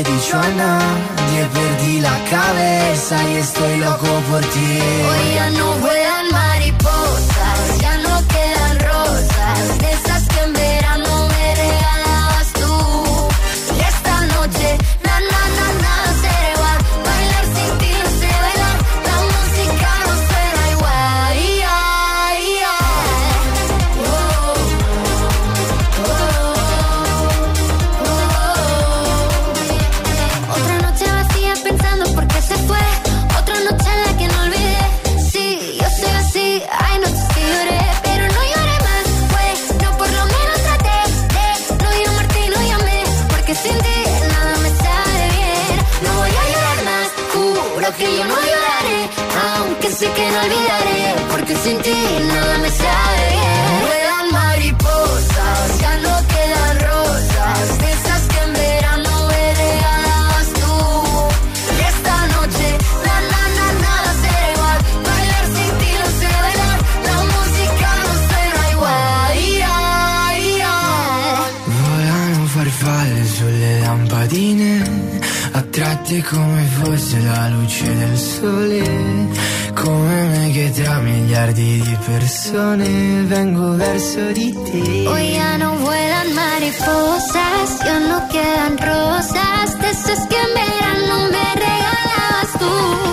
dicho 0.04 0.38
a 0.38 0.47
nadie 0.49 1.45
Perdí 1.54 1.99
la 1.99 2.18
cabeza 2.30 3.16
y 3.30 3.36
estoy 3.38 3.78
loco 3.78 4.08
por 4.30 4.41
ti 4.41 4.80
Hoy 5.10 5.36
ya 5.36 5.49
no 5.51 5.74
voy 5.80 6.03
sole. 78.44 78.84
Come 79.74 80.28
me 80.32 80.52
che 80.52 80.72
tra 80.72 81.00
miliardi 81.00 81.82
di 81.82 81.98
persone 82.06 83.24
vengo 83.24 83.76
verso 83.76 84.32
di 84.32 84.52
te. 84.66 85.08
Hoy 85.08 85.32
ya 85.32 85.58
no 85.58 85.78
vuelan 85.78 86.30
mariposas, 86.34 87.70
ya 87.88 88.00
no 88.10 88.18
quedan 88.28 88.76
rosas. 88.78 89.68
De 89.80 89.89
esas 89.89 90.22
que 90.30 90.39
en 90.46 90.52
verano 90.62 91.16
me 91.34 91.46
regalabas 91.66 92.52
tú. 92.60 93.12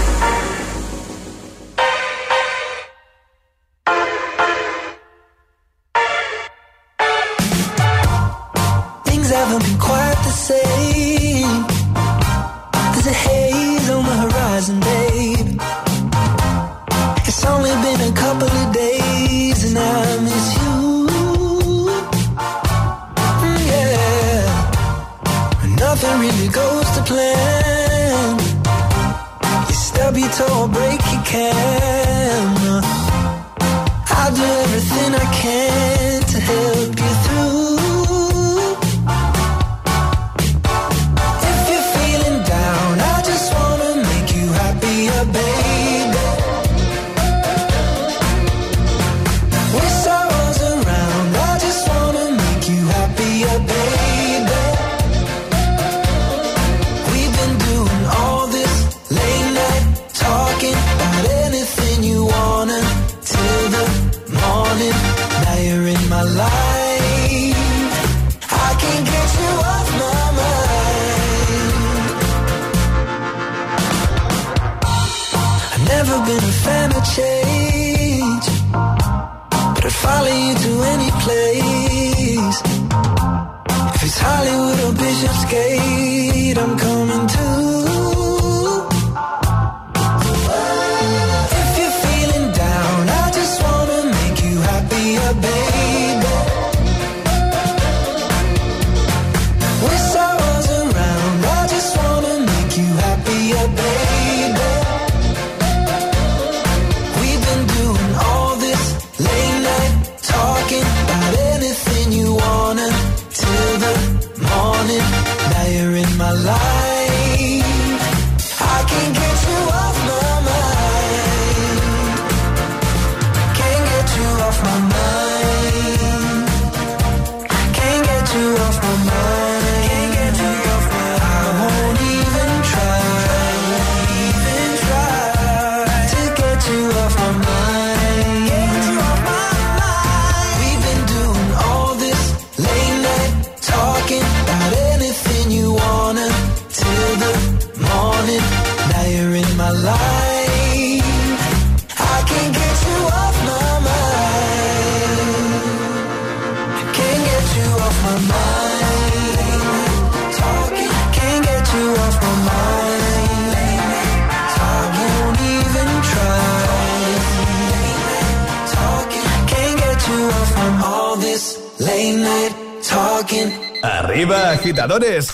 agitadores. 174.91 175.30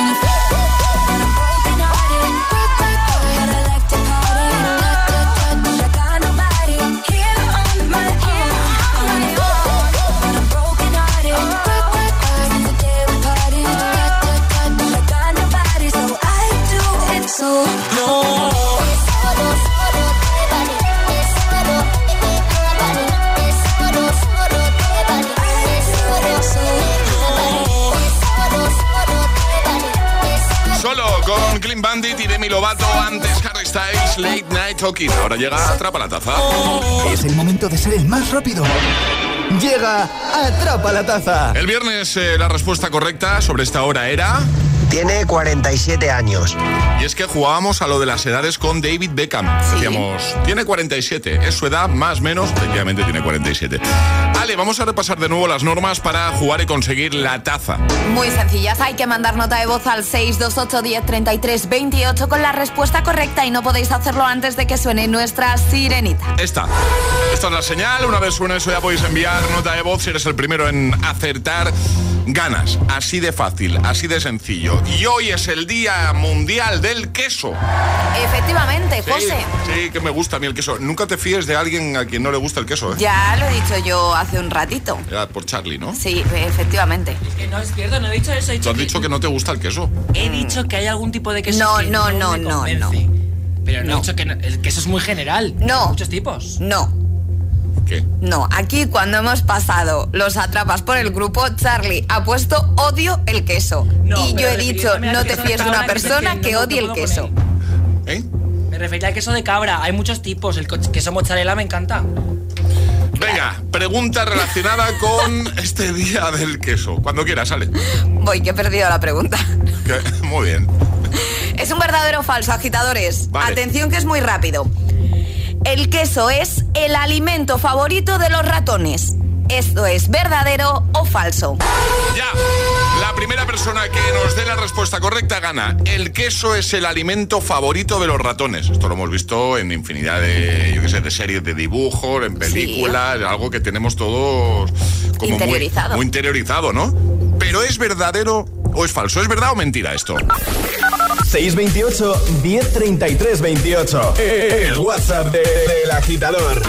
Wanna 0.00 0.89
Lovato, 32.50 32.84
antes 33.00 33.30
Harry 33.46 33.64
Styles, 33.64 34.18
Late 34.18 34.44
Night 34.50 34.76
Talking. 34.76 35.10
Ahora 35.22 35.36
llega 35.36 35.72
Atrapa 35.72 36.00
la 36.00 36.08
Taza. 36.08 36.32
Es 37.12 37.24
el 37.24 37.36
momento 37.36 37.68
de 37.68 37.78
ser 37.78 37.94
el 37.94 38.06
más 38.06 38.32
rápido. 38.32 38.64
Llega 39.60 40.08
Atrapa 40.34 40.92
la 40.92 41.06
Taza. 41.06 41.52
El 41.54 41.66
viernes 41.66 42.16
eh, 42.16 42.36
la 42.36 42.48
respuesta 42.48 42.90
correcta 42.90 43.40
sobre 43.40 43.62
esta 43.62 43.84
hora 43.84 44.08
era... 44.08 44.40
Tiene 44.90 45.24
47 45.24 46.10
años. 46.10 46.56
Y 47.00 47.04
es 47.04 47.14
que 47.14 47.24
jugábamos 47.24 47.80
a 47.82 47.86
lo 47.86 48.00
de 48.00 48.06
las 48.06 48.26
edades 48.26 48.58
con 48.58 48.80
David 48.80 49.12
Beckham. 49.14 49.46
Decíamos, 49.70 50.34
tiene 50.44 50.64
47, 50.64 51.46
es 51.46 51.54
su 51.54 51.66
edad 51.66 51.88
más 51.88 52.20
menos, 52.20 52.50
efectivamente 52.50 53.04
tiene 53.04 53.22
47. 53.22 53.80
Vamos 54.56 54.80
a 54.80 54.84
repasar 54.84 55.18
de 55.18 55.28
nuevo 55.28 55.46
las 55.46 55.62
normas 55.62 56.00
para 56.00 56.30
jugar 56.32 56.60
y 56.60 56.66
conseguir 56.66 57.14
la 57.14 57.42
taza. 57.42 57.78
Muy 58.14 58.30
sencillas, 58.30 58.80
hay 58.80 58.94
que 58.94 59.06
mandar 59.06 59.36
nota 59.36 59.56
de 59.58 59.66
voz 59.66 59.86
al 59.86 60.04
628 60.04 60.82
10 60.82 61.06
33 61.06 61.68
28 61.68 62.28
con 62.28 62.42
la 62.42 62.52
respuesta 62.52 63.02
correcta 63.02 63.46
y 63.46 63.50
no 63.50 63.62
podéis 63.62 63.90
hacerlo 63.92 64.24
antes 64.24 64.56
de 64.56 64.66
que 64.66 64.76
suene 64.76 65.08
nuestra 65.08 65.56
sirenita. 65.56 66.34
Esta. 66.38 66.66
Esta 67.32 67.46
es 67.46 67.52
la 67.52 67.62
señal. 67.62 68.04
Una 68.04 68.18
vez 68.18 68.34
suene 68.34 68.56
eso 68.56 68.70
ya 68.70 68.80
podéis 68.80 69.02
enviar 69.04 69.40
nota 69.52 69.74
de 69.74 69.82
voz 69.82 70.02
si 70.02 70.10
eres 70.10 70.26
el 70.26 70.34
primero 70.34 70.68
en 70.68 70.92
acertar. 71.04 71.72
Ganas. 72.26 72.78
Así 72.88 73.18
de 73.18 73.32
fácil, 73.32 73.78
así 73.84 74.06
de 74.06 74.20
sencillo. 74.20 74.80
Y 74.98 75.06
hoy 75.06 75.30
es 75.30 75.48
el 75.48 75.66
Día 75.66 76.12
Mundial 76.12 76.80
del 76.80 77.10
Queso. 77.12 77.52
Efectivamente, 78.22 79.02
Sí, 79.02 79.10
José. 79.10 79.36
Sí, 79.66 79.90
que 79.90 80.00
me 80.00 80.10
gusta 80.10 80.36
a 80.36 80.38
mí 80.38 80.46
el 80.46 80.54
queso. 80.54 80.78
Nunca 80.78 81.06
te 81.06 81.16
fíes 81.16 81.46
de 81.46 81.56
alguien 81.56 81.96
a 81.96 82.04
quien 82.04 82.22
no 82.22 82.30
le 82.30 82.38
gusta 82.38 82.60
el 82.60 82.66
queso, 82.66 82.92
¿eh? 82.92 82.96
Ya 82.98 83.36
lo 83.38 83.46
he 83.46 83.54
dicho 83.54 83.78
yo 83.84 84.14
hace 84.14 84.38
un 84.40 84.50
ratito. 84.50 84.98
Ya, 85.10 85.28
por 85.28 85.44
Charlie, 85.44 85.78
¿no? 85.78 85.94
Sí, 85.94 86.22
efectivamente. 86.34 87.16
Que 87.36 87.46
no 87.46 87.58
es 87.58 87.72
cierto, 87.74 88.00
no 88.00 88.08
he 88.08 88.12
dicho 88.14 88.32
eso. 88.32 88.52
He 88.52 88.58
Tú 88.58 88.60
dicho, 88.60 88.70
has 88.70 88.76
que, 88.76 88.82
dicho 88.82 89.00
que 89.00 89.08
no 89.08 89.20
te 89.20 89.26
gusta 89.28 89.52
el 89.52 89.60
queso. 89.60 89.88
he 90.14 90.28
dicho 90.30 90.64
que 90.68 90.76
hay 90.76 90.86
algún 90.86 91.12
tipo 91.12 91.32
de 91.32 91.42
queso 91.42 91.58
No, 91.64 91.78
que 91.78 91.86
no, 91.86 92.10
no, 92.12 92.32
me 92.32 92.38
no, 92.38 92.56
convence. 92.58 93.08
Pero 93.64 93.84
no, 93.84 93.92
he 93.92 93.96
dicho 93.96 94.16
que 94.16 94.24
no- 94.24 94.32
el 94.34 94.60
queso 94.60 94.80
es 94.80 94.86
muy 94.86 95.00
general. 95.00 95.54
No. 95.58 95.82
Hay 95.82 95.88
muchos 95.90 96.08
tipos. 96.08 96.58
No. 96.60 96.92
¿Qué? 97.86 98.04
No, 98.20 98.48
aquí 98.52 98.86
cuando 98.86 99.18
hemos 99.18 99.42
pasado 99.42 100.08
los 100.12 100.36
atrapas 100.36 100.82
por 100.82 100.96
el 100.96 101.10
grupo, 101.10 101.44
Charlie 101.56 102.04
ha 102.08 102.24
puesto 102.24 102.56
odio 102.76 103.20
el 103.26 103.44
queso. 103.44 103.86
No, 104.04 104.26
y 104.28 104.34
yo 104.34 104.48
he 104.48 104.56
dicho, 104.56 104.98
no 104.98 105.24
te 105.24 105.36
fíes 105.36 105.62
de 105.62 105.68
una 105.70 105.86
persona 105.86 106.36
que 106.36 106.40
que 106.40 106.52
no- 106.52 106.60
no 106.60 106.64
odie 106.66 106.78
el 106.80 106.92
queso. 106.92 107.30
¿Eh? 108.06 108.22
Me 108.70 108.78
refería 108.78 109.08
al 109.08 109.14
queso 109.14 109.32
de 109.32 109.42
cabra. 109.42 109.82
Hay 109.82 109.92
muchos 109.92 110.22
tipos. 110.22 110.56
El 110.56 110.66
queso 110.66 111.12
mozzarella 111.12 111.54
me 111.56 111.62
encanta. 111.64 112.02
Venga, 113.20 113.62
pregunta 113.70 114.24
relacionada 114.24 114.86
con 114.98 115.46
este 115.58 115.92
Día 115.92 116.30
del 116.30 116.58
Queso. 116.58 116.96
Cuando 116.96 117.24
quieras, 117.24 117.48
sale. 117.48 117.68
Voy, 118.06 118.40
que 118.40 118.50
he 118.50 118.54
perdido 118.54 118.88
la 118.88 118.98
pregunta. 118.98 119.38
Muy 120.22 120.46
bien. 120.46 120.66
¿Es 121.58 121.70
un 121.70 121.78
verdadero 121.78 122.20
o 122.20 122.22
falso, 122.22 122.52
agitadores? 122.52 123.30
Vale. 123.30 123.52
Atención 123.52 123.90
que 123.90 123.98
es 123.98 124.06
muy 124.06 124.20
rápido. 124.20 124.66
El 125.64 125.90
queso 125.90 126.30
es 126.30 126.64
el 126.72 126.96
alimento 126.96 127.58
favorito 127.58 128.18
de 128.18 128.30
los 128.30 128.42
ratones. 128.42 129.14
¿Esto 129.50 129.84
es 129.86 130.08
verdadero 130.08 130.84
o 130.92 131.04
falso? 131.04 131.56
Ya. 132.16 132.26
La 133.00 133.14
primera 133.14 133.46
persona 133.46 133.88
que 133.88 133.98
nos 134.22 134.36
dé 134.36 134.44
la 134.46 134.54
respuesta 134.56 135.00
correcta 135.00 135.40
gana. 135.40 135.76
El 135.84 136.12
queso 136.12 136.54
es 136.54 136.72
el 136.74 136.86
alimento 136.86 137.40
favorito 137.40 137.98
de 138.00 138.06
los 138.06 138.18
ratones. 138.20 138.68
Esto 138.70 138.88
lo 138.88 138.94
hemos 138.94 139.10
visto 139.10 139.58
en 139.58 139.72
infinidad 139.72 140.20
de, 140.20 140.72
yo 140.74 140.82
qué 140.82 140.88
sé, 140.88 141.00
de 141.00 141.10
series 141.10 141.42
de 141.42 141.54
dibujos, 141.54 142.24
en 142.24 142.36
películas, 142.36 143.18
algo 143.26 143.50
que 143.50 143.60
tenemos 143.60 143.96
todos 143.96 144.70
como 145.18 145.30
muy- 145.30 145.32
Interiorizado. 145.32 145.96
Muy, 145.96 146.06
interiorizado, 146.06 146.72
¿no? 146.72 146.94
Pero 147.38 147.62
¿es 147.62 147.78
verdadero 147.78 148.46
o 148.74 148.84
es 148.84 148.92
falso? 148.92 149.20
¿Es 149.20 149.28
verdad 149.28 149.50
o 149.52 149.56
mentira 149.56 149.94
esto? 149.94 150.16
628 151.24 152.22
1033 152.42 153.40
28. 153.40 154.14
El 154.18 154.78
WhatsApp 154.78 155.26
de- 155.32 155.38
del 155.40 155.90
agitador. 155.90 156.62